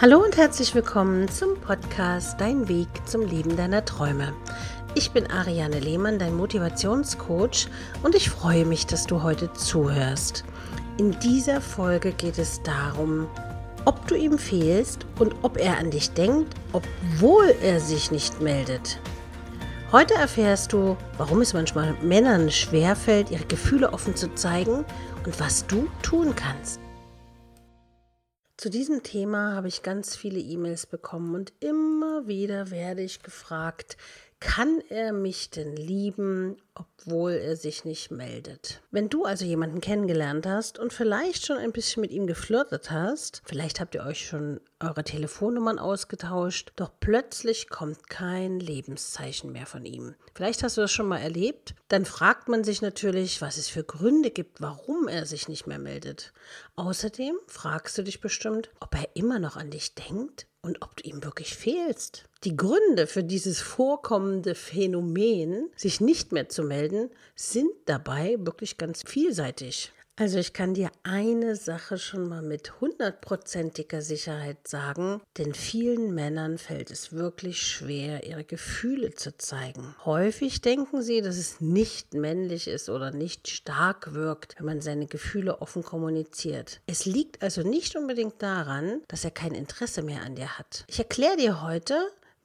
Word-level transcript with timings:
Hallo 0.00 0.24
und 0.24 0.38
herzlich 0.38 0.74
willkommen 0.74 1.28
zum 1.28 1.60
Podcast 1.60 2.40
Dein 2.40 2.68
Weg 2.68 2.88
zum 3.04 3.20
Leben 3.20 3.54
deiner 3.54 3.84
Träume. 3.84 4.32
Ich 4.94 5.10
bin 5.10 5.30
Ariane 5.30 5.78
Lehmann, 5.78 6.18
dein 6.18 6.38
Motivationscoach 6.38 7.68
und 8.02 8.14
ich 8.14 8.30
freue 8.30 8.64
mich, 8.64 8.86
dass 8.86 9.04
du 9.04 9.22
heute 9.22 9.52
zuhörst. 9.52 10.42
In 10.96 11.18
dieser 11.18 11.60
Folge 11.60 12.12
geht 12.12 12.38
es 12.38 12.62
darum, 12.62 13.28
ob 13.84 14.06
du 14.06 14.14
ihm 14.14 14.38
fehlst 14.38 15.04
und 15.18 15.34
ob 15.42 15.58
er 15.58 15.76
an 15.76 15.90
dich 15.90 16.12
denkt, 16.12 16.54
obwohl 16.72 17.54
er 17.62 17.78
sich 17.78 18.10
nicht 18.10 18.40
meldet. 18.40 18.98
Heute 19.92 20.14
erfährst 20.14 20.72
du, 20.72 20.96
warum 21.18 21.42
es 21.42 21.52
manchmal 21.52 21.92
Männern 22.00 22.50
schwerfällt, 22.50 23.30
ihre 23.30 23.44
Gefühle 23.44 23.92
offen 23.92 24.16
zu 24.16 24.34
zeigen 24.34 24.86
und 25.26 25.40
was 25.40 25.66
du 25.66 25.88
tun 26.00 26.34
kannst. 26.34 26.80
Zu 28.60 28.68
diesem 28.68 29.02
Thema 29.02 29.54
habe 29.54 29.68
ich 29.68 29.82
ganz 29.82 30.14
viele 30.14 30.38
E-Mails 30.38 30.84
bekommen 30.84 31.34
und 31.34 31.54
immer 31.60 32.26
wieder 32.26 32.70
werde 32.70 33.00
ich 33.00 33.22
gefragt, 33.22 33.96
kann 34.40 34.82
er 34.88 35.12
mich 35.12 35.50
denn 35.50 35.76
lieben, 35.76 36.56
obwohl 36.74 37.32
er 37.32 37.56
sich 37.56 37.84
nicht 37.84 38.10
meldet? 38.10 38.80
Wenn 38.90 39.10
du 39.10 39.24
also 39.24 39.44
jemanden 39.44 39.82
kennengelernt 39.82 40.46
hast 40.46 40.78
und 40.78 40.94
vielleicht 40.94 41.44
schon 41.44 41.58
ein 41.58 41.72
bisschen 41.72 42.00
mit 42.00 42.10
ihm 42.10 42.26
geflirtet 42.26 42.90
hast, 42.90 43.42
vielleicht 43.44 43.80
habt 43.80 43.94
ihr 43.94 44.02
euch 44.02 44.26
schon 44.26 44.60
eure 44.80 45.04
Telefonnummern 45.04 45.78
ausgetauscht, 45.78 46.72
doch 46.76 46.90
plötzlich 47.00 47.68
kommt 47.68 48.08
kein 48.08 48.60
Lebenszeichen 48.60 49.52
mehr 49.52 49.66
von 49.66 49.84
ihm. 49.84 50.14
Vielleicht 50.34 50.62
hast 50.62 50.78
du 50.78 50.80
das 50.80 50.92
schon 50.92 51.06
mal 51.06 51.18
erlebt. 51.18 51.74
Dann 51.88 52.06
fragt 52.06 52.48
man 52.48 52.64
sich 52.64 52.80
natürlich, 52.80 53.42
was 53.42 53.58
es 53.58 53.68
für 53.68 53.84
Gründe 53.84 54.30
gibt, 54.30 54.62
warum 54.62 55.06
er 55.06 55.26
sich 55.26 55.48
nicht 55.48 55.66
mehr 55.66 55.78
meldet. 55.78 56.32
Außerdem 56.76 57.36
fragst 57.46 57.98
du 57.98 58.02
dich 58.02 58.22
bestimmt, 58.22 58.70
ob 58.80 58.94
er 58.94 59.08
immer 59.14 59.38
noch 59.38 59.56
an 59.56 59.70
dich 59.70 59.94
denkt 59.94 60.46
und 60.62 60.82
ob 60.82 60.96
du 60.96 61.08
ihm 61.08 61.24
wirklich 61.24 61.54
fehlst. 61.54 62.24
Die 62.44 62.56
Gründe 62.56 63.06
für 63.06 63.24
dieses 63.24 63.60
vorkommende 63.60 64.54
Phänomen, 64.54 65.70
sich 65.76 66.00
nicht 66.00 66.32
mehr 66.32 66.48
zu 66.48 66.62
melden, 66.62 67.10
sind 67.34 67.70
dabei 67.86 68.36
wirklich 68.38 68.76
ganz 68.78 69.02
vielseitig. 69.06 69.92
Also 70.20 70.36
ich 70.36 70.52
kann 70.52 70.74
dir 70.74 70.90
eine 71.02 71.56
Sache 71.56 71.96
schon 71.96 72.28
mal 72.28 72.42
mit 72.42 72.78
hundertprozentiger 72.82 74.02
Sicherheit 74.02 74.68
sagen, 74.68 75.22
denn 75.38 75.54
vielen 75.54 76.14
Männern 76.14 76.58
fällt 76.58 76.90
es 76.90 77.14
wirklich 77.14 77.62
schwer, 77.62 78.26
ihre 78.26 78.44
Gefühle 78.44 79.14
zu 79.14 79.34
zeigen. 79.38 79.94
Häufig 80.04 80.60
denken 80.60 81.00
sie, 81.00 81.22
dass 81.22 81.38
es 81.38 81.62
nicht 81.62 82.12
männlich 82.12 82.68
ist 82.68 82.90
oder 82.90 83.12
nicht 83.12 83.48
stark 83.48 84.12
wirkt, 84.12 84.56
wenn 84.58 84.66
man 84.66 84.82
seine 84.82 85.06
Gefühle 85.06 85.62
offen 85.62 85.82
kommuniziert. 85.82 86.82
Es 86.86 87.06
liegt 87.06 87.42
also 87.42 87.62
nicht 87.62 87.96
unbedingt 87.96 88.42
daran, 88.42 89.00
dass 89.08 89.24
er 89.24 89.30
kein 89.30 89.54
Interesse 89.54 90.02
mehr 90.02 90.20
an 90.20 90.34
dir 90.34 90.58
hat. 90.58 90.84
Ich 90.86 90.98
erkläre 90.98 91.38
dir 91.38 91.62
heute, 91.62 91.94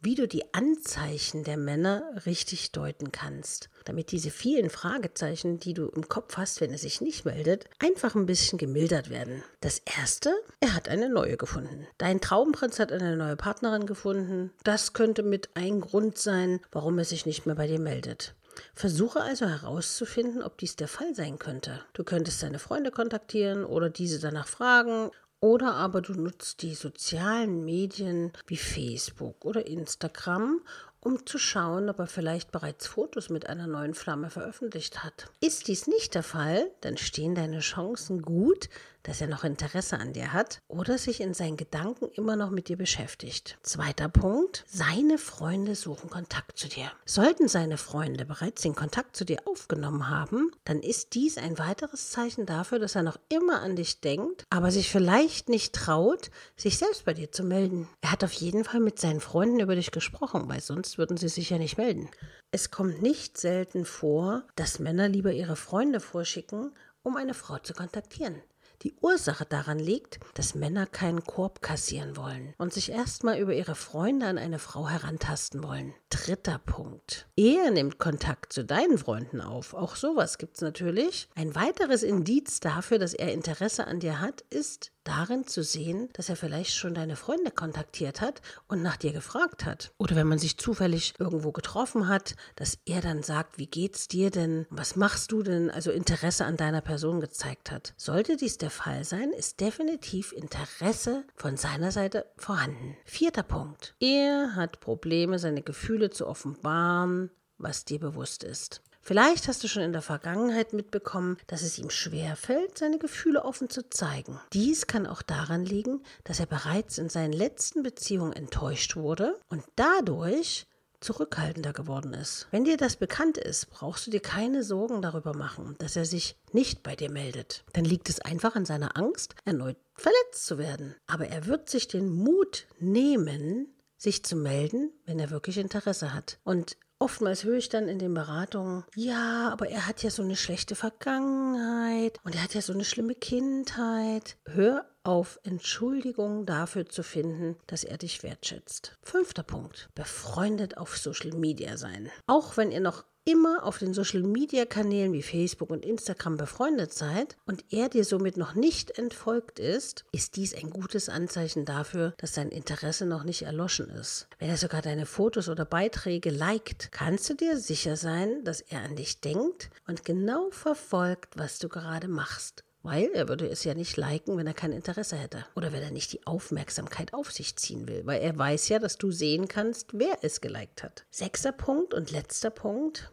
wie 0.06 0.14
du 0.14 0.28
die 0.28 0.53
Anzeichen 0.53 1.44
der 1.44 1.58
Männer 1.58 2.03
richtig 2.28 2.72
deuten 2.72 3.11
kannst, 3.11 3.70
damit 3.86 4.12
diese 4.12 4.30
vielen 4.30 4.70
Fragezeichen, 4.70 5.59
die 5.59 5.73
du 5.73 5.88
im 5.88 6.08
Kopf 6.08 6.38
hast, 6.38 6.62
wenn 6.62 6.72
er 6.72 6.78
sich 6.78 7.02
nicht 7.02 7.25
meldet, 7.25 7.66
einfach 7.80 8.14
ein 8.14 8.28
bisschen 8.28 8.59
gemildert 8.59 9.09
werden. 9.09 9.44
Das 9.62 9.80
erste, 9.80 10.31
er 10.59 10.75
hat 10.75 10.89
eine 10.89 11.09
neue 11.09 11.38
gefunden. 11.38 11.88
Dein 11.97 12.22
Traumprinz 12.22 12.78
hat 12.78 12.92
eine 12.92 13.17
neue 13.17 13.36
Partnerin 13.36 13.88
gefunden. 13.88 14.52
Das 14.64 14.94
könnte 14.94 15.23
mit 15.23 15.50
ein 15.56 15.81
Grund 15.81 16.19
sein, 16.19 16.59
warum 16.72 17.00
er 17.00 17.06
sich 17.06 17.25
nicht 17.25 17.47
mehr 17.47 17.56
bei 17.56 17.66
dir 17.66 17.80
meldet. 17.80 18.36
Versuche 18.75 19.22
also 19.22 19.47
herauszufinden, 19.47 20.44
ob 20.44 20.59
dies 20.59 20.75
der 20.75 20.88
Fall 20.88 21.16
sein 21.16 21.40
könnte. 21.40 21.81
Du 21.94 22.03
könntest 22.03 22.40
seine 22.40 22.59
Freunde 22.59 22.92
kontaktieren 22.92 23.66
oder 23.66 23.90
diese 23.90 24.19
danach 24.19 24.47
fragen 24.47 25.09
oder 25.39 25.73
aber 25.75 26.02
du 26.02 26.14
nutzt 26.14 26.61
die 26.61 26.73
sozialen 26.73 27.66
Medien 27.66 28.31
wie 28.47 28.58
Facebook 28.58 29.45
oder 29.45 29.67
Instagram, 29.67 30.61
um 31.00 31.25
zu 31.25 31.38
schauen, 31.38 31.89
ob 31.89 32.00
er 32.00 32.08
vielleicht 32.08 32.52
bereits 32.52 32.88
Fotos 32.88 33.29
mit 33.29 33.47
einer 33.47 33.68
neuen 33.68 33.94
Flamme 33.94 34.31
veröffentlicht 34.31 35.03
hat. 35.03 35.28
Ist 35.40 35.68
dies 35.68 35.85
nicht 35.85 36.16
der 36.16 36.23
Fall, 36.23 36.72
dann 36.81 36.97
stehen 36.97 37.35
deine 37.35 37.59
Chancen 37.59 38.23
gut, 38.23 38.69
dass 39.05 39.21
er 39.21 39.27
noch 39.27 39.43
Interesse 39.43 39.99
an 39.99 40.13
dir 40.13 40.33
hat 40.33 40.59
oder 40.67 40.97
sich 40.97 41.21
in 41.21 41.33
seinen 41.33 41.57
Gedanken 41.57 42.09
immer 42.13 42.35
noch 42.35 42.49
mit 42.49 42.67
dir 42.67 42.77
beschäftigt. 42.77 43.57
Zweiter 43.61 44.09
Punkt, 44.09 44.63
seine 44.67 45.17
Freunde 45.17 45.75
suchen 45.75 46.09
Kontakt 46.09 46.57
zu 46.57 46.67
dir. 46.67 46.91
Sollten 47.05 47.47
seine 47.47 47.77
Freunde 47.77 48.25
bereits 48.25 48.63
den 48.63 48.75
Kontakt 48.75 49.16
zu 49.16 49.23
dir 49.23 49.39
aufgenommen 49.45 50.09
haben, 50.09 50.51
dann 50.63 50.79
ist 50.79 51.13
dies 51.13 51.38
ein 51.38 51.59
weiteres 51.59 52.09
Zeichen 52.09 52.45
dafür, 52.45 52.79
dass 52.79 52.95
er 52.95 53.03
noch 53.03 53.19
immer 53.29 53.61
an 53.61 53.75
dich 53.75 54.01
denkt, 54.01 54.43
aber 54.49 54.71
sich 54.71 54.89
vielleicht 54.89 55.49
nicht 55.49 55.73
traut, 55.73 56.31
sich 56.57 56.77
selbst 56.77 57.05
bei 57.05 57.13
dir 57.13 57.31
zu 57.31 57.43
melden. 57.43 57.87
Er 58.01 58.11
hat 58.11 58.23
auf 58.23 58.33
jeden 58.33 58.63
Fall 58.63 58.79
mit 58.79 58.99
seinen 58.99 59.22
Freunden 59.22 59.59
über 59.59 59.75
dich 59.75 59.91
gesprochen, 59.91 60.49
weil 60.49 60.61
sonst 60.61 60.97
würden 60.97 61.17
sie 61.17 61.29
sich 61.29 61.51
ja 61.51 61.59
nicht 61.59 61.77
melden. 61.77 62.09
Es 62.51 62.72
kommt 62.72 63.01
nicht 63.01 63.37
selten 63.37 63.85
vor, 63.85 64.43
dass 64.55 64.79
Männer 64.79 65.09
lieber 65.09 65.31
ihre 65.31 65.55
Freunde 65.55 65.99
vorschicken, 65.99 66.73
um 67.03 67.17
eine 67.17 67.33
Frau 67.33 67.59
zu 67.59 67.73
kontaktieren. 67.73 68.41
Die 68.81 68.96
Ursache 69.02 69.46
daran 69.46 69.80
liegt, 69.80 70.19
dass 70.34 70.56
Männer 70.56 70.86
keinen 70.86 71.24
Korb 71.24 71.62
kassieren 71.62 72.18
wollen 72.18 72.53
und 72.58 72.74
sich 72.74 72.91
erstmal 72.91 73.40
über 73.40 73.53
ihre 73.53 73.75
Freunde 73.75 74.25
an 74.28 74.38
eine 74.38 74.59
Frau 74.59 74.88
herantasten 74.88 75.63
wollen. 75.63 75.94
Dritter 76.09 76.59
Punkt. 76.59 77.28
Er 77.35 77.72
nimmt 77.72 78.00
Kontakt 78.00 78.53
zu 78.53 78.64
deinen 78.64 78.97
Freunden 78.97 79.41
auf. 79.41 79.74
Auch 79.74 79.96
sowas 79.96 80.38
es 80.40 80.62
natürlich. 80.62 81.30
Ein 81.35 81.56
weiteres 81.56 82.03
Indiz 82.03 82.59
dafür, 82.59 83.00
dass 83.00 83.14
er 83.14 83.34
Interesse 83.34 83.88
an 83.88 84.00
dir 84.00 84.22
hat, 84.22 84.41
ist, 84.50 84.91
darin 85.05 85.47
zu 85.47 85.63
sehen, 85.63 86.09
dass 86.13 86.29
er 86.29 86.35
vielleicht 86.35 86.75
schon 86.75 86.93
deine 86.93 87.16
Freunde 87.16 87.51
kontaktiert 87.51 88.19
hat 88.19 88.41
und 88.67 88.81
nach 88.81 88.97
dir 88.97 89.13
gefragt 89.13 89.66
hat. 89.66 89.91
Oder 89.97 90.16
wenn 90.16 90.27
man 90.27 90.39
sich 90.39 90.57
zufällig 90.57 91.13
irgendwo 91.19 91.51
getroffen 91.51 92.09
hat, 92.09 92.35
dass 92.55 92.79
er 92.85 93.01
dann 93.01 93.23
sagt, 93.23 93.57
wie 93.57 93.67
geht's 93.67 94.07
dir 94.07 94.31
denn? 94.31 94.66
Was 94.69 94.95
machst 94.95 95.31
du 95.31 95.43
denn? 95.43 95.71
Also 95.71 95.91
Interesse 95.91 96.45
an 96.45 96.57
deiner 96.57 96.81
Person 96.81 97.21
gezeigt 97.21 97.71
hat. 97.71 97.93
Sollte 97.95 98.35
dies 98.35 98.57
der 98.57 98.71
Fall 98.71 99.03
sein, 99.03 99.31
ist 99.31 99.61
definitiv 99.61 100.33
Interesse 100.33 101.23
von 101.35 101.55
seiner 101.55 101.91
Seite 101.91 102.25
vorhanden. 102.37 102.97
Vierter 103.05 103.43
Punkt. 103.43 103.95
Er 103.99 104.55
hat 104.55 104.79
Probleme, 104.79 105.39
seine 105.39 105.61
Gefühle 105.61 106.09
zu 106.09 106.27
offenbaren, 106.27 107.29
was 107.57 107.85
dir 107.85 107.99
bewusst 107.99 108.43
ist. 108.43 108.81
Vielleicht 109.07 109.47
hast 109.47 109.63
du 109.63 109.67
schon 109.67 109.83
in 109.83 109.93
der 109.93 110.01
Vergangenheit 110.01 110.73
mitbekommen, 110.73 111.38
dass 111.45 111.61
es 111.61 111.77
ihm 111.77 111.91
schwer 111.91 112.35
fällt, 112.35 112.79
seine 112.79 112.97
Gefühle 112.97 113.45
offen 113.45 113.69
zu 113.69 113.88
zeigen. 113.88 114.39
Dies 114.51 114.88
kann 114.88 115.05
auch 115.05 115.21
daran 115.21 115.63
liegen, 115.63 116.01
dass 116.23 116.39
er 116.39 116.47
bereits 116.47 116.97
in 116.97 117.09
seinen 117.09 117.31
letzten 117.31 117.83
Beziehungen 117.83 118.33
enttäuscht 118.33 118.95
wurde 118.95 119.39
und 119.47 119.63
dadurch 119.75 120.66
zurückhaltender 121.01 121.71
geworden 121.71 122.16
ist. 122.16 122.47
Wenn 122.49 122.63
dir 122.63 122.77
das 122.77 122.95
bekannt 122.95 123.38
ist, 123.38 123.69
brauchst 123.69 124.07
du 124.07 124.11
dir 124.11 124.21
keine 124.21 124.63
Sorgen 124.63 125.03
darüber 125.03 125.35
machen, 125.35 125.75
dass 125.77 125.95
er 125.95 126.05
sich 126.05 126.35
nicht 126.51 126.81
bei 126.81 126.95
dir 126.95 127.11
meldet. 127.11 127.63
Dann 127.73 127.85
liegt 127.85 128.09
es 128.09 128.22
einfach 128.22 128.55
an 128.55 128.66
seiner 128.66 128.97
Angst, 128.97 129.35
erneut 129.45 129.77
verletzt 129.93 130.47
zu 130.47 130.57
werden. 130.57 130.95
Aber 131.05 131.27
er 131.27 131.45
wird 131.45 131.69
sich 131.69 131.87
den 131.87 132.09
Mut 132.09 132.66
nehmen, 132.79 133.67
sich 133.97 134.25
zu 134.25 134.35
melden, 134.35 134.91
wenn 135.05 135.19
er 135.19 135.29
wirklich 135.29 135.59
Interesse 135.59 136.11
hat. 136.11 136.39
Und 136.43 136.75
Oftmals 137.00 137.44
höre 137.44 137.57
ich 137.57 137.69
dann 137.69 137.89
in 137.89 138.00
den 138.00 138.13
Beratungen, 138.13 138.85
ja, 138.95 139.50
aber 139.51 139.69
er 139.69 139.85
hat 139.85 140.01
ja 140.01 140.09
so 140.09 140.23
eine 140.23 140.38
schlechte 140.38 140.75
Vergangenheit 140.75 142.19
und 142.23 142.35
er 142.35 142.44
hat 142.44 142.53
ja 142.53 142.61
so 142.61 142.72
eine 142.72 142.85
schlimme 142.85 143.16
Kindheit. 143.16 144.38
Hör 144.45 144.89
auf 145.03 145.39
Entschuldigung 145.44 146.45
dafür 146.45 146.88
zu 146.88 147.03
finden, 147.03 147.57
dass 147.67 147.84
er 147.84 147.97
dich 147.97 148.23
wertschätzt. 148.23 148.97
Fünfter 149.03 149.44
Punkt. 149.44 149.89
Befreundet 149.94 150.78
auf 150.78 150.97
Social 150.97 151.31
Media 151.31 151.78
sein. 151.78 152.09
Auch 152.28 152.57
wenn 152.57 152.72
ihr 152.72 152.79
noch 152.79 153.03
immer 153.25 153.63
auf 153.63 153.80
den 153.80 153.94
Social-Media-Kanälen 153.94 155.12
wie 155.12 155.24
Facebook 155.24 155.72
und 155.72 155.84
Instagram 155.84 156.38
befreundet 156.38 156.94
seid 156.94 157.36
und 157.47 157.66
er 157.72 157.90
dir 157.90 158.06
somit 158.06 158.38
noch 158.38 158.53
nicht 158.53 158.97
entfolgt 159.00 159.58
ist, 159.58 160.06
ist 160.12 160.36
dies 160.36 160.53
ein 160.53 160.69
gutes 160.69 161.09
Anzeichen 161.09 161.66
dafür, 161.66 162.14
dass 162.17 162.35
sein 162.35 162.49
Interesse 162.49 163.08
noch 163.08 163.23
nicht 163.23 163.41
erloschen 163.41 163.90
ist. 163.90 164.28
Wenn 164.38 164.49
er 164.49 164.58
sogar 164.58 164.84
deine 164.84 165.08
Fotos 165.08 165.49
oder 165.49 165.66
Beiträge 165.66 166.29
liked, 166.29 166.91
kannst 166.91 167.28
du 167.29 167.34
dir 167.34 167.58
sicher 167.58 167.97
sein, 167.97 168.44
dass 168.44 168.61
er 168.61 168.84
an 168.84 168.96
dich 168.96 169.22
denkt 169.22 169.72
und 169.88 170.05
genau 170.05 170.52
verfolgt, 170.52 171.35
was 171.35 171.58
du 171.58 171.67
gerade 171.67 172.08
machst. 172.08 172.64
Weil 172.84 173.09
er 173.16 173.28
würde 173.28 173.49
es 173.49 173.64
ja 173.64 173.73
nicht 173.73 173.97
liken, 173.97 174.38
wenn 174.38 174.46
er 174.46 174.53
kein 174.53 174.72
Interesse 174.72 175.16
hätte. 175.16 175.44
Oder 175.55 175.73
wenn 175.73 175.82
er 175.82 175.90
nicht 175.90 176.14
die 176.14 176.28
Aufmerksamkeit 176.28 177.16
auf 177.16 177.32
sich 177.32 177.55
ziehen 177.55 177.88
will. 177.88 178.05
Weil 178.05 178.22
er 178.22 178.38
weiß 178.38 178.70
ja, 178.70 178.78
dass 178.78 178.99
du 178.99 179.09
sehen 179.09 179.47
kannst, 179.47 179.97
wer 179.97 180.20
es 180.22 180.40
geliked 180.40 180.84
hat. 180.84 181.03
Sechster 181.09 181.52
Punkt 181.52 181.96
und 181.96 182.11
letzter 182.11 182.52
Punkt 182.52 183.11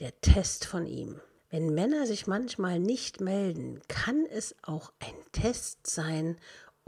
der 0.00 0.18
Test 0.20 0.66
von 0.66 0.86
ihm. 0.86 1.20
Wenn 1.50 1.74
Männer 1.74 2.06
sich 2.06 2.26
manchmal 2.26 2.78
nicht 2.78 3.20
melden, 3.20 3.80
kann 3.88 4.24
es 4.26 4.54
auch 4.62 4.92
ein 5.00 5.14
Test 5.32 5.86
sein, 5.86 6.36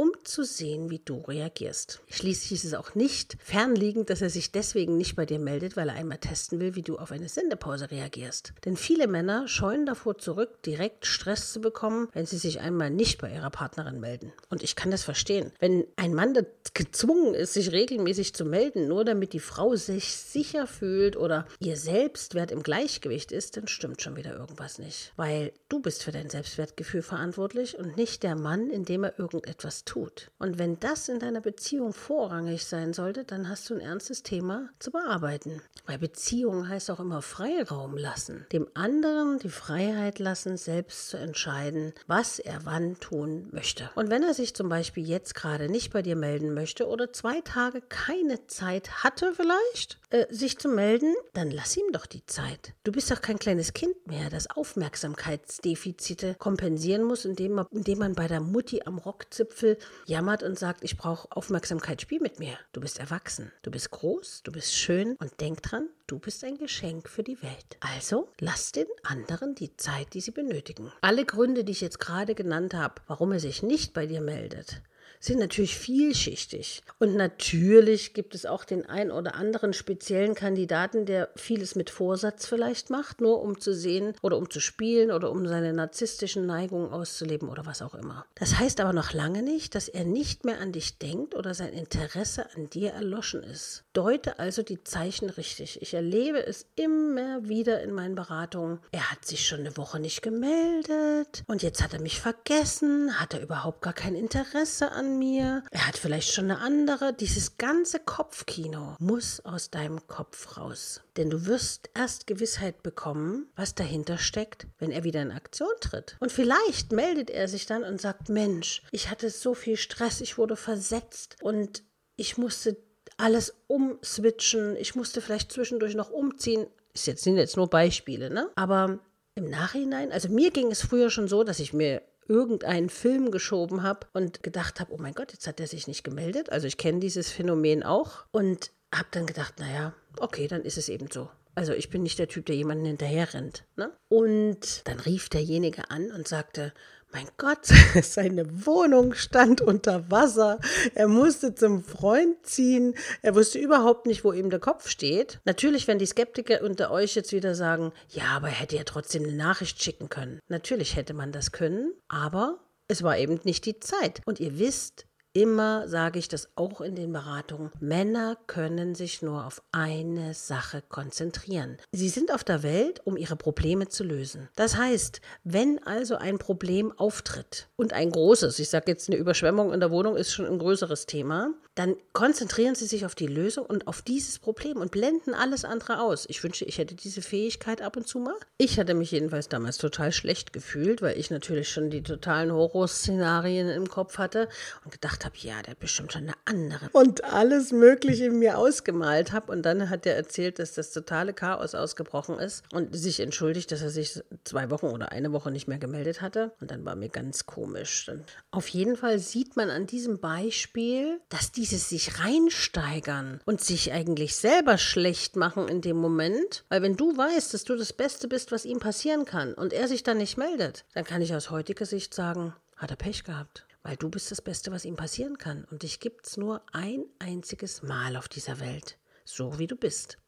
um 0.02 0.10
zu 0.24 0.42
sehen, 0.42 0.90
wie 0.90 0.98
du 0.98 1.18
reagierst. 1.18 2.00
Schließlich 2.08 2.52
ist 2.52 2.64
es 2.64 2.74
auch 2.74 2.96
nicht 2.96 3.36
fernliegend, 3.40 4.10
dass 4.10 4.20
er 4.20 4.30
sich 4.30 4.50
deswegen 4.50 4.96
nicht 4.96 5.14
bei 5.14 5.26
dir 5.26 5.38
meldet, 5.38 5.76
weil 5.76 5.88
er 5.88 5.94
einmal 5.94 6.18
testen 6.18 6.58
will, 6.58 6.74
wie 6.74 6.82
du 6.82 6.98
auf 6.98 7.12
eine 7.12 7.28
Sendepause 7.28 7.92
reagierst. 7.92 8.52
Denn 8.64 8.76
viele 8.76 9.06
Männer 9.06 9.46
scheuen 9.46 9.86
davor 9.86 10.18
zurück, 10.18 10.60
direkt 10.64 11.06
Stress 11.06 11.52
zu 11.52 11.60
bekommen, 11.60 12.08
wenn 12.14 12.26
sie 12.26 12.38
sich 12.38 12.58
einmal 12.58 12.90
nicht 12.90 13.20
bei 13.20 13.32
ihrer 13.32 13.50
Partnerin 13.50 14.00
melden. 14.00 14.32
Und 14.50 14.64
ich 14.64 14.74
kann 14.74 14.90
das 14.90 15.04
verstehen. 15.04 15.52
Wenn 15.60 15.84
ein 15.94 16.14
Mann 16.14 16.36
gezwungen 16.74 17.34
ist, 17.34 17.52
sich 17.52 17.70
regelmäßig 17.70 18.34
zu 18.34 18.44
melden, 18.44 18.88
nur 18.88 19.04
damit 19.04 19.32
die 19.32 19.38
Frau 19.38 19.76
sich 19.76 20.16
sicher 20.16 20.66
fühlt 20.66 21.16
oder 21.16 21.46
ihr 21.60 21.76
Selbstwert 21.76 22.50
im 22.50 22.64
Gleichgewicht 22.64 23.30
ist, 23.30 23.56
dann 23.56 23.68
stimmt 23.68 24.02
schon 24.02 24.16
wieder 24.16 24.34
irgendwas 24.36 24.80
nicht. 24.80 25.12
Weil 25.14 25.52
du 25.68 25.78
bist 25.78 26.02
für 26.02 26.10
dein 26.10 26.28
Selbstwertgefühl 26.28 27.02
verantwortlich 27.02 27.78
und 27.78 27.96
nicht 27.96 28.24
der 28.24 28.34
Mann, 28.34 28.68
indem 28.68 29.04
er 29.04 29.16
irgendetwas 29.16 29.84
tut. 29.84 29.91
Und 30.38 30.58
wenn 30.58 30.80
das 30.80 31.08
in 31.08 31.18
deiner 31.18 31.40
Beziehung 31.40 31.92
vorrangig 31.92 32.64
sein 32.64 32.92
sollte, 32.92 33.24
dann 33.24 33.48
hast 33.48 33.68
du 33.68 33.74
ein 33.74 33.80
ernstes 33.80 34.22
Thema 34.22 34.70
zu 34.78 34.90
bearbeiten. 34.90 35.60
Weil 35.86 35.98
Beziehung 35.98 36.68
heißt 36.68 36.90
auch 36.90 37.00
immer 37.00 37.22
Freiraum 37.22 37.96
lassen. 37.96 38.46
Dem 38.52 38.68
anderen 38.74 39.38
die 39.38 39.50
Freiheit 39.50 40.18
lassen, 40.18 40.56
selbst 40.56 41.08
zu 41.08 41.16
entscheiden, 41.16 41.92
was 42.06 42.38
er 42.38 42.64
wann 42.64 42.98
tun 43.00 43.48
möchte. 43.52 43.90
Und 43.94 44.10
wenn 44.10 44.22
er 44.22 44.34
sich 44.34 44.54
zum 44.54 44.68
Beispiel 44.68 45.06
jetzt 45.06 45.34
gerade 45.34 45.68
nicht 45.68 45.92
bei 45.92 46.02
dir 46.02 46.16
melden 46.16 46.54
möchte 46.54 46.86
oder 46.86 47.12
zwei 47.12 47.40
Tage 47.40 47.80
keine 47.82 48.46
Zeit 48.46 49.04
hatte 49.04 49.34
vielleicht, 49.34 49.98
äh, 50.10 50.26
sich 50.30 50.58
zu 50.58 50.68
melden, 50.68 51.14
dann 51.32 51.50
lass 51.50 51.76
ihm 51.76 51.90
doch 51.92 52.06
die 52.06 52.24
Zeit. 52.26 52.74
Du 52.84 52.92
bist 52.92 53.10
doch 53.10 53.20
kein 53.20 53.38
kleines 53.38 53.72
Kind 53.72 54.06
mehr, 54.06 54.30
das 54.30 54.50
Aufmerksamkeitsdefizite 54.50 56.34
kompensieren 56.38 57.02
muss, 57.02 57.24
indem 57.24 57.52
man, 57.52 57.66
indem 57.70 57.98
man 57.98 58.14
bei 58.14 58.28
der 58.28 58.40
Mutti 58.40 58.82
am 58.84 58.98
Rockzipfel 58.98 59.71
jammert 60.06 60.42
und 60.42 60.58
sagt, 60.58 60.84
ich 60.84 60.96
brauche 60.96 61.30
Aufmerksamkeit, 61.30 62.00
spiel 62.00 62.20
mit 62.20 62.38
mir. 62.38 62.56
Du 62.72 62.80
bist 62.80 62.98
erwachsen, 62.98 63.52
du 63.62 63.70
bist 63.70 63.90
groß, 63.90 64.42
du 64.44 64.52
bist 64.52 64.74
schön 64.74 65.16
und 65.16 65.40
denk 65.40 65.62
dran, 65.62 65.88
du 66.06 66.18
bist 66.18 66.44
ein 66.44 66.58
Geschenk 66.58 67.08
für 67.08 67.22
die 67.22 67.42
Welt. 67.42 67.76
Also 67.80 68.30
lass 68.38 68.72
den 68.72 68.86
anderen 69.02 69.54
die 69.54 69.76
Zeit, 69.76 70.14
die 70.14 70.20
sie 70.20 70.30
benötigen. 70.30 70.92
Alle 71.00 71.24
Gründe, 71.24 71.64
die 71.64 71.72
ich 71.72 71.80
jetzt 71.80 72.00
gerade 72.00 72.34
genannt 72.34 72.74
habe, 72.74 72.96
warum 73.06 73.32
er 73.32 73.40
sich 73.40 73.62
nicht 73.62 73.94
bei 73.94 74.06
dir 74.06 74.20
meldet, 74.20 74.82
sind 75.22 75.38
natürlich 75.38 75.78
vielschichtig. 75.78 76.82
Und 76.98 77.14
natürlich 77.14 78.12
gibt 78.12 78.34
es 78.34 78.44
auch 78.44 78.64
den 78.64 78.84
ein 78.86 79.12
oder 79.12 79.36
anderen 79.36 79.72
speziellen 79.72 80.34
Kandidaten, 80.34 81.06
der 81.06 81.30
vieles 81.36 81.76
mit 81.76 81.90
Vorsatz 81.90 82.46
vielleicht 82.46 82.90
macht, 82.90 83.20
nur 83.20 83.40
um 83.40 83.60
zu 83.60 83.72
sehen 83.72 84.14
oder 84.20 84.36
um 84.36 84.50
zu 84.50 84.58
spielen 84.58 85.12
oder 85.12 85.30
um 85.30 85.46
seine 85.46 85.72
narzisstischen 85.72 86.44
Neigungen 86.46 86.92
auszuleben 86.92 87.48
oder 87.48 87.64
was 87.66 87.82
auch 87.82 87.94
immer. 87.94 88.26
Das 88.34 88.58
heißt 88.58 88.80
aber 88.80 88.92
noch 88.92 89.12
lange 89.12 89.42
nicht, 89.42 89.76
dass 89.76 89.88
er 89.88 90.04
nicht 90.04 90.44
mehr 90.44 90.60
an 90.60 90.72
dich 90.72 90.98
denkt 90.98 91.36
oder 91.36 91.54
sein 91.54 91.72
Interesse 91.72 92.46
an 92.56 92.68
dir 92.68 92.90
erloschen 92.90 93.44
ist. 93.44 93.84
Deute 93.92 94.40
also 94.40 94.62
die 94.62 94.82
Zeichen 94.82 95.30
richtig. 95.30 95.80
Ich 95.82 95.94
erlebe 95.94 96.44
es 96.44 96.66
immer 96.74 97.48
wieder 97.48 97.80
in 97.82 97.92
meinen 97.92 98.16
Beratungen. 98.16 98.80
Er 98.90 99.12
hat 99.12 99.24
sich 99.24 99.46
schon 99.46 99.60
eine 99.60 99.76
Woche 99.76 100.00
nicht 100.00 100.22
gemeldet 100.22 101.44
und 101.46 101.62
jetzt 101.62 101.80
hat 101.80 101.94
er 101.94 102.00
mich 102.00 102.20
vergessen, 102.20 103.20
hat 103.20 103.34
er 103.34 103.42
überhaupt 103.42 103.82
gar 103.82 103.92
kein 103.92 104.16
Interesse 104.16 104.90
an 104.90 105.11
mir, 105.18 105.62
er 105.70 105.86
hat 105.86 105.96
vielleicht 105.96 106.32
schon 106.32 106.50
eine 106.50 106.60
andere. 106.60 107.12
Dieses 107.12 107.58
ganze 107.58 107.98
Kopfkino 107.98 108.96
muss 108.98 109.40
aus 109.44 109.70
deinem 109.70 110.06
Kopf 110.06 110.56
raus. 110.56 111.00
Denn 111.16 111.30
du 111.30 111.46
wirst 111.46 111.90
erst 111.94 112.26
Gewissheit 112.26 112.82
bekommen, 112.82 113.46
was 113.56 113.74
dahinter 113.74 114.18
steckt, 114.18 114.66
wenn 114.78 114.90
er 114.90 115.04
wieder 115.04 115.22
in 115.22 115.32
Aktion 115.32 115.72
tritt. 115.80 116.16
Und 116.20 116.32
vielleicht 116.32 116.92
meldet 116.92 117.30
er 117.30 117.48
sich 117.48 117.66
dann 117.66 117.84
und 117.84 118.00
sagt, 118.00 118.28
Mensch, 118.28 118.82
ich 118.90 119.10
hatte 119.10 119.30
so 119.30 119.54
viel 119.54 119.76
Stress, 119.76 120.20
ich 120.20 120.38
wurde 120.38 120.56
versetzt 120.56 121.36
und 121.42 121.82
ich 122.16 122.38
musste 122.38 122.76
alles 123.16 123.54
umswitchen, 123.66 124.76
ich 124.76 124.94
musste 124.94 125.20
vielleicht 125.20 125.52
zwischendurch 125.52 125.94
noch 125.94 126.10
umziehen. 126.10 126.66
Das 126.92 127.04
sind 127.04 127.36
jetzt 127.36 127.56
nur 127.56 127.68
Beispiele, 127.68 128.30
ne? 128.30 128.50
Aber 128.54 128.98
im 129.34 129.48
Nachhinein, 129.48 130.12
also 130.12 130.28
mir 130.28 130.50
ging 130.50 130.70
es 130.70 130.82
früher 130.82 131.10
schon 131.10 131.28
so, 131.28 131.42
dass 131.42 131.58
ich 131.58 131.72
mir 131.72 132.02
irgendeinen 132.28 132.88
Film 132.88 133.30
geschoben 133.30 133.82
habe 133.82 134.06
und 134.12 134.42
gedacht 134.42 134.80
habe, 134.80 134.92
oh 134.92 134.98
mein 134.98 135.14
Gott, 135.14 135.32
jetzt 135.32 135.46
hat 135.46 135.60
er 135.60 135.66
sich 135.66 135.86
nicht 135.86 136.04
gemeldet. 136.04 136.50
Also 136.50 136.66
ich 136.66 136.76
kenne 136.76 137.00
dieses 137.00 137.30
Phänomen 137.30 137.82
auch 137.82 138.24
und 138.30 138.70
habe 138.94 139.08
dann 139.10 139.26
gedacht, 139.26 139.58
naja, 139.58 139.94
okay, 140.18 140.48
dann 140.48 140.62
ist 140.62 140.78
es 140.78 140.88
eben 140.88 141.10
so. 141.10 141.28
Also 141.54 141.72
ich 141.72 141.90
bin 141.90 142.02
nicht 142.02 142.18
der 142.18 142.28
Typ, 142.28 142.46
der 142.46 142.56
jemanden 142.56 142.86
hinterher 142.86 143.34
rennt. 143.34 143.64
Ne? 143.76 143.92
Und 144.08 144.86
dann 144.88 145.00
rief 145.00 145.28
derjenige 145.28 145.90
an 145.90 146.10
und 146.10 146.26
sagte, 146.26 146.72
mein 147.12 147.28
Gott, 147.36 147.66
seine 148.02 148.66
Wohnung 148.66 149.14
stand 149.14 149.60
unter 149.60 150.10
Wasser. 150.10 150.58
Er 150.94 151.08
musste 151.08 151.54
zum 151.54 151.84
Freund 151.84 152.44
ziehen. 152.46 152.94
Er 153.22 153.34
wusste 153.34 153.58
überhaupt 153.58 154.06
nicht, 154.06 154.24
wo 154.24 154.32
ihm 154.32 154.50
der 154.50 154.60
Kopf 154.60 154.88
steht. 154.88 155.40
Natürlich, 155.44 155.88
wenn 155.88 155.98
die 155.98 156.06
Skeptiker 156.06 156.62
unter 156.62 156.90
euch 156.90 157.14
jetzt 157.14 157.32
wieder 157.32 157.54
sagen, 157.54 157.92
ja, 158.08 158.24
aber 158.36 158.48
er 158.48 158.54
hätte 158.54 158.76
ja 158.76 158.84
trotzdem 158.84 159.24
eine 159.24 159.34
Nachricht 159.34 159.82
schicken 159.82 160.08
können. 160.08 160.40
Natürlich 160.48 160.96
hätte 160.96 161.14
man 161.14 161.32
das 161.32 161.52
können, 161.52 161.92
aber 162.08 162.58
es 162.88 163.02
war 163.02 163.18
eben 163.18 163.40
nicht 163.44 163.64
die 163.66 163.80
Zeit. 163.80 164.20
Und 164.26 164.40
ihr 164.40 164.58
wisst, 164.58 165.06
Immer 165.34 165.88
sage 165.88 166.18
ich 166.18 166.28
das 166.28 166.48
auch 166.56 166.82
in 166.82 166.94
den 166.94 167.10
Beratungen. 167.10 167.70
Männer 167.80 168.36
können 168.46 168.94
sich 168.94 169.22
nur 169.22 169.46
auf 169.46 169.62
eine 169.72 170.34
Sache 170.34 170.82
konzentrieren. 170.86 171.78
Sie 171.90 172.10
sind 172.10 172.34
auf 172.34 172.44
der 172.44 172.62
Welt, 172.62 173.00
um 173.04 173.16
ihre 173.16 173.36
Probleme 173.36 173.88
zu 173.88 174.04
lösen. 174.04 174.50
Das 174.56 174.76
heißt, 174.76 175.22
wenn 175.42 175.82
also 175.86 176.16
ein 176.16 176.36
Problem 176.36 176.92
auftritt 176.92 177.68
und 177.76 177.94
ein 177.94 178.10
großes, 178.10 178.58
ich 178.58 178.68
sage 178.68 178.90
jetzt 178.90 179.08
eine 179.08 179.16
Überschwemmung 179.16 179.72
in 179.72 179.80
der 179.80 179.90
Wohnung 179.90 180.16
ist 180.16 180.32
schon 180.34 180.44
ein 180.44 180.58
größeres 180.58 181.06
Thema, 181.06 181.54
dann 181.74 181.96
konzentrieren 182.12 182.74
Sie 182.74 182.84
sich 182.84 183.06
auf 183.06 183.14
die 183.14 183.26
Lösung 183.26 183.64
und 183.64 183.86
auf 183.86 184.02
dieses 184.02 184.38
Problem 184.38 184.76
und 184.76 184.90
blenden 184.90 185.32
alles 185.32 185.64
andere 185.64 186.02
aus. 186.02 186.26
Ich 186.28 186.42
wünsche, 186.44 186.66
ich 186.66 186.76
hätte 186.76 186.94
diese 186.94 187.22
Fähigkeit 187.22 187.80
ab 187.80 187.96
und 187.96 188.06
zu 188.06 188.18
mal. 188.18 188.34
Ich 188.58 188.78
hatte 188.78 188.92
mich 188.92 189.10
jedenfalls 189.10 189.48
damals 189.48 189.78
total 189.78 190.12
schlecht 190.12 190.52
gefühlt, 190.52 191.00
weil 191.00 191.18
ich 191.18 191.30
natürlich 191.30 191.70
schon 191.70 191.88
die 191.88 192.02
totalen 192.02 192.52
Horrorszenarien 192.52 193.70
im 193.70 193.88
Kopf 193.88 194.18
hatte 194.18 194.48
und 194.84 194.92
gedacht 194.92 195.21
habe, 195.24 195.36
ja, 195.38 195.62
der 195.62 195.72
hat 195.72 195.80
bestimmt 195.80 196.12
schon 196.12 196.24
eine 196.24 196.34
andere. 196.44 196.90
Und 196.92 197.24
alles 197.24 197.72
Mögliche 197.72 198.26
in 198.26 198.38
mir 198.38 198.58
ausgemalt 198.58 199.32
habe. 199.32 199.50
Und 199.50 199.62
dann 199.62 199.88
hat 199.88 200.04
er 200.04 200.14
erzählt, 200.14 200.58
dass 200.58 200.74
das 200.74 200.92
totale 200.92 201.32
Chaos 201.32 201.74
ausgebrochen 201.74 202.38
ist 202.38 202.64
und 202.72 202.94
sich 202.94 203.20
entschuldigt, 203.20 203.72
dass 203.72 203.80
er 203.80 203.90
sich 203.90 204.22
zwei 204.44 204.70
Wochen 204.70 204.86
oder 204.86 205.12
eine 205.12 205.32
Woche 205.32 205.50
nicht 205.50 205.68
mehr 205.68 205.78
gemeldet 205.78 206.20
hatte. 206.20 206.52
Und 206.60 206.70
dann 206.70 206.84
war 206.84 206.96
mir 206.96 207.08
ganz 207.08 207.46
komisch. 207.46 208.06
Dann 208.06 208.24
auf 208.50 208.68
jeden 208.68 208.96
Fall 208.96 209.18
sieht 209.18 209.56
man 209.56 209.70
an 209.70 209.86
diesem 209.86 210.18
Beispiel, 210.18 211.20
dass 211.28 211.50
die 211.50 211.62
dieses 211.62 211.88
sich 211.88 212.18
reinsteigern 212.18 213.40
und 213.44 213.60
sich 213.60 213.92
eigentlich 213.92 214.34
selber 214.34 214.78
schlecht 214.78 215.36
machen 215.36 215.68
in 215.68 215.80
dem 215.80 215.96
Moment, 215.96 216.64
weil 216.68 216.82
wenn 216.82 216.96
du 216.96 217.16
weißt, 217.16 217.54
dass 217.54 217.62
du 217.62 217.76
das 217.76 217.92
Beste 217.92 218.26
bist, 218.26 218.50
was 218.50 218.64
ihm 218.64 218.80
passieren 218.80 219.24
kann 219.24 219.54
und 219.54 219.72
er 219.72 219.86
sich 219.86 220.02
dann 220.02 220.18
nicht 220.18 220.36
meldet, 220.36 220.84
dann 220.94 221.04
kann 221.04 221.22
ich 221.22 221.36
aus 221.36 221.50
heutiger 221.50 221.86
Sicht 221.86 222.14
sagen, 222.14 222.52
hat 222.76 222.90
er 222.90 222.96
Pech 222.96 223.22
gehabt. 223.22 223.64
Weil 223.82 223.96
du 223.96 224.08
bist 224.08 224.30
das 224.30 224.42
Beste, 224.42 224.70
was 224.70 224.84
ihm 224.84 224.96
passieren 224.96 225.38
kann. 225.38 225.64
Und 225.70 225.82
dich 225.82 226.00
gibt 226.00 226.26
es 226.26 226.36
nur 226.36 226.62
ein 226.72 227.04
einziges 227.18 227.82
Mal 227.82 228.16
auf 228.16 228.28
dieser 228.28 228.60
Welt. 228.60 228.98
So 229.24 229.58
wie 229.58 229.66
du 229.66 229.76
bist. 229.76 230.18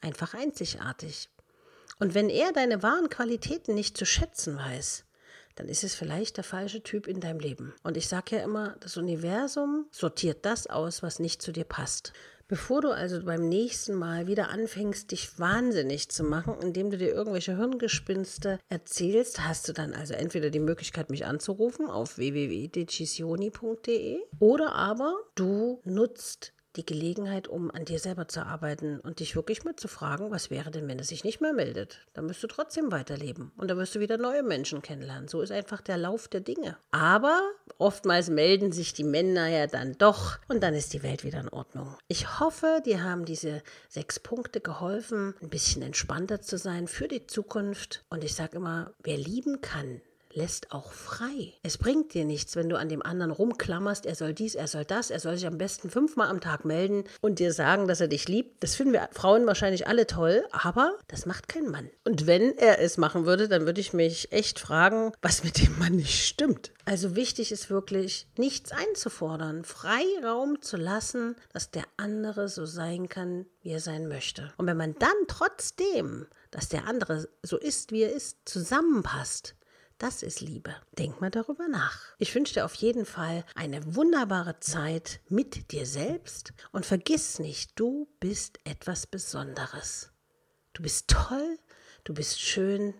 Einfach 0.00 0.34
einzigartig. 0.34 1.28
Und 1.98 2.14
wenn 2.14 2.28
er 2.28 2.52
deine 2.52 2.82
wahren 2.82 3.08
Qualitäten 3.08 3.74
nicht 3.74 3.96
zu 3.96 4.04
schätzen 4.04 4.56
weiß, 4.56 5.04
dann 5.54 5.68
ist 5.68 5.84
es 5.84 5.94
vielleicht 5.94 6.36
der 6.36 6.44
falsche 6.44 6.82
Typ 6.82 7.06
in 7.06 7.20
deinem 7.20 7.38
Leben. 7.38 7.74
Und 7.82 7.96
ich 7.96 8.08
sage 8.08 8.36
ja 8.36 8.42
immer, 8.42 8.76
das 8.80 8.96
Universum 8.96 9.86
sortiert 9.92 10.44
das 10.44 10.66
aus, 10.66 11.02
was 11.02 11.20
nicht 11.20 11.42
zu 11.42 11.52
dir 11.52 11.64
passt. 11.64 12.12
Bevor 12.46 12.82
du 12.82 12.90
also 12.90 13.24
beim 13.24 13.48
nächsten 13.48 13.94
Mal 13.94 14.26
wieder 14.26 14.50
anfängst, 14.50 15.10
dich 15.10 15.38
wahnsinnig 15.38 16.10
zu 16.10 16.24
machen, 16.24 16.56
indem 16.60 16.90
du 16.90 16.98
dir 16.98 17.08
irgendwelche 17.08 17.56
Hirngespinste 17.56 18.58
erzählst, 18.68 19.46
hast 19.46 19.66
du 19.68 19.72
dann 19.72 19.94
also 19.94 20.12
entweder 20.12 20.50
die 20.50 20.60
Möglichkeit, 20.60 21.08
mich 21.08 21.24
anzurufen 21.24 21.86
auf 21.86 22.18
www.decisioni.de 22.18 24.18
oder 24.40 24.74
aber 24.74 25.14
du 25.34 25.80
nutzt 25.84 26.52
die 26.76 26.86
Gelegenheit, 26.86 27.48
um 27.48 27.70
an 27.70 27.84
dir 27.84 27.98
selber 27.98 28.28
zu 28.28 28.44
arbeiten 28.44 29.00
und 29.00 29.20
dich 29.20 29.36
wirklich 29.36 29.64
mal 29.64 29.76
zu 29.76 29.88
fragen, 29.88 30.30
was 30.30 30.50
wäre 30.50 30.70
denn, 30.70 30.88
wenn 30.88 30.98
er 30.98 31.04
sich 31.04 31.24
nicht 31.24 31.40
mehr 31.40 31.52
meldet? 31.52 32.00
Dann 32.14 32.28
wirst 32.28 32.42
du 32.42 32.46
trotzdem 32.46 32.90
weiterleben 32.90 33.52
und 33.56 33.68
dann 33.68 33.78
wirst 33.78 33.94
du 33.94 34.00
wieder 34.00 34.18
neue 34.18 34.42
Menschen 34.42 34.82
kennenlernen. 34.82 35.28
So 35.28 35.40
ist 35.40 35.52
einfach 35.52 35.80
der 35.80 35.96
Lauf 35.96 36.28
der 36.28 36.40
Dinge. 36.40 36.76
Aber 36.90 37.40
oftmals 37.78 38.28
melden 38.28 38.72
sich 38.72 38.92
die 38.92 39.04
Männer 39.04 39.46
ja 39.48 39.66
dann 39.66 39.96
doch 39.98 40.38
und 40.48 40.62
dann 40.62 40.74
ist 40.74 40.92
die 40.92 41.02
Welt 41.02 41.24
wieder 41.24 41.40
in 41.40 41.48
Ordnung. 41.48 41.96
Ich 42.08 42.40
hoffe, 42.40 42.82
dir 42.84 43.02
haben 43.02 43.24
diese 43.24 43.62
sechs 43.88 44.18
Punkte 44.18 44.60
geholfen, 44.60 45.34
ein 45.42 45.50
bisschen 45.50 45.82
entspannter 45.82 46.40
zu 46.40 46.58
sein 46.58 46.88
für 46.88 47.08
die 47.08 47.26
Zukunft. 47.26 48.04
Und 48.10 48.24
ich 48.24 48.34
sage 48.34 48.56
immer, 48.56 48.92
wer 49.02 49.16
lieben 49.16 49.60
kann, 49.60 50.00
lässt 50.34 50.72
auch 50.72 50.92
frei. 50.92 51.54
Es 51.62 51.78
bringt 51.78 52.14
dir 52.14 52.24
nichts, 52.24 52.56
wenn 52.56 52.68
du 52.68 52.78
an 52.78 52.88
dem 52.88 53.02
anderen 53.02 53.30
rumklammerst, 53.30 54.06
er 54.06 54.14
soll 54.14 54.34
dies, 54.34 54.54
er 54.54 54.66
soll 54.66 54.84
das, 54.84 55.10
er 55.10 55.20
soll 55.20 55.36
sich 55.36 55.46
am 55.46 55.58
besten 55.58 55.90
fünfmal 55.90 56.28
am 56.28 56.40
Tag 56.40 56.64
melden 56.64 57.04
und 57.20 57.38
dir 57.38 57.52
sagen, 57.52 57.88
dass 57.88 58.00
er 58.00 58.08
dich 58.08 58.28
liebt. 58.28 58.62
Das 58.62 58.74
finden 58.74 58.92
wir 58.92 59.08
Frauen 59.12 59.46
wahrscheinlich 59.46 59.86
alle 59.86 60.06
toll, 60.06 60.44
aber 60.50 60.96
das 61.08 61.26
macht 61.26 61.48
kein 61.48 61.66
Mann. 61.66 61.88
Und 62.04 62.26
wenn 62.26 62.56
er 62.58 62.80
es 62.80 62.98
machen 62.98 63.26
würde, 63.26 63.48
dann 63.48 63.66
würde 63.66 63.80
ich 63.80 63.92
mich 63.92 64.32
echt 64.32 64.58
fragen, 64.58 65.12
was 65.22 65.44
mit 65.44 65.58
dem 65.62 65.78
Mann 65.78 65.96
nicht 65.96 66.26
stimmt. 66.26 66.72
Also 66.84 67.16
wichtig 67.16 67.50
ist 67.50 67.70
wirklich, 67.70 68.26
nichts 68.36 68.72
einzufordern, 68.72 69.64
Freiraum 69.64 70.60
zu 70.60 70.76
lassen, 70.76 71.36
dass 71.52 71.70
der 71.70 71.84
andere 71.96 72.48
so 72.48 72.66
sein 72.66 73.08
kann, 73.08 73.46
wie 73.62 73.70
er 73.70 73.80
sein 73.80 74.08
möchte. 74.08 74.52
Und 74.58 74.66
wenn 74.66 74.76
man 74.76 74.94
dann 74.98 75.10
trotzdem, 75.26 76.26
dass 76.50 76.68
der 76.68 76.86
andere 76.86 77.28
so 77.42 77.56
ist, 77.56 77.90
wie 77.90 78.02
er 78.02 78.12
ist, 78.12 78.36
zusammenpasst, 78.44 79.54
das 79.98 80.22
ist 80.22 80.40
Liebe. 80.40 80.74
Denk 80.98 81.20
mal 81.20 81.30
darüber 81.30 81.68
nach. 81.68 82.00
Ich 82.18 82.34
wünsche 82.34 82.54
dir 82.54 82.64
auf 82.64 82.74
jeden 82.74 83.06
Fall 83.06 83.44
eine 83.54 83.94
wunderbare 83.94 84.60
Zeit 84.60 85.20
mit 85.28 85.72
dir 85.72 85.86
selbst 85.86 86.52
und 86.72 86.86
vergiss 86.86 87.38
nicht, 87.38 87.78
du 87.78 88.08
bist 88.20 88.58
etwas 88.64 89.06
Besonderes. 89.06 90.10
Du 90.72 90.82
bist 90.82 91.08
toll, 91.08 91.58
du 92.04 92.14
bist 92.14 92.40
schön 92.40 92.94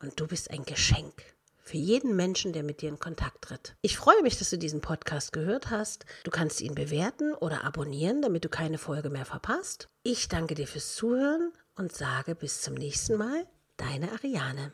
und 0.00 0.20
du 0.20 0.26
bist 0.26 0.50
ein 0.50 0.64
Geschenk 0.64 1.36
für 1.66 1.76
jeden 1.76 2.14
Menschen, 2.14 2.52
der 2.52 2.62
mit 2.62 2.80
dir 2.80 2.88
in 2.88 3.00
Kontakt 3.00 3.42
tritt. 3.42 3.74
Ich 3.82 3.98
freue 3.98 4.22
mich, 4.22 4.38
dass 4.38 4.50
du 4.50 4.58
diesen 4.58 4.80
Podcast 4.80 5.32
gehört 5.32 5.70
hast. 5.70 6.06
Du 6.22 6.30
kannst 6.30 6.60
ihn 6.60 6.76
bewerten 6.76 7.34
oder 7.34 7.64
abonnieren, 7.64 8.22
damit 8.22 8.44
du 8.44 8.48
keine 8.48 8.78
Folge 8.78 9.10
mehr 9.10 9.24
verpasst. 9.24 9.88
Ich 10.04 10.28
danke 10.28 10.54
dir 10.54 10.68
fürs 10.68 10.94
Zuhören 10.94 11.52
und 11.74 11.92
sage 11.92 12.36
bis 12.36 12.62
zum 12.62 12.74
nächsten 12.74 13.16
Mal, 13.16 13.46
deine 13.76 14.12
Ariane. 14.12 14.72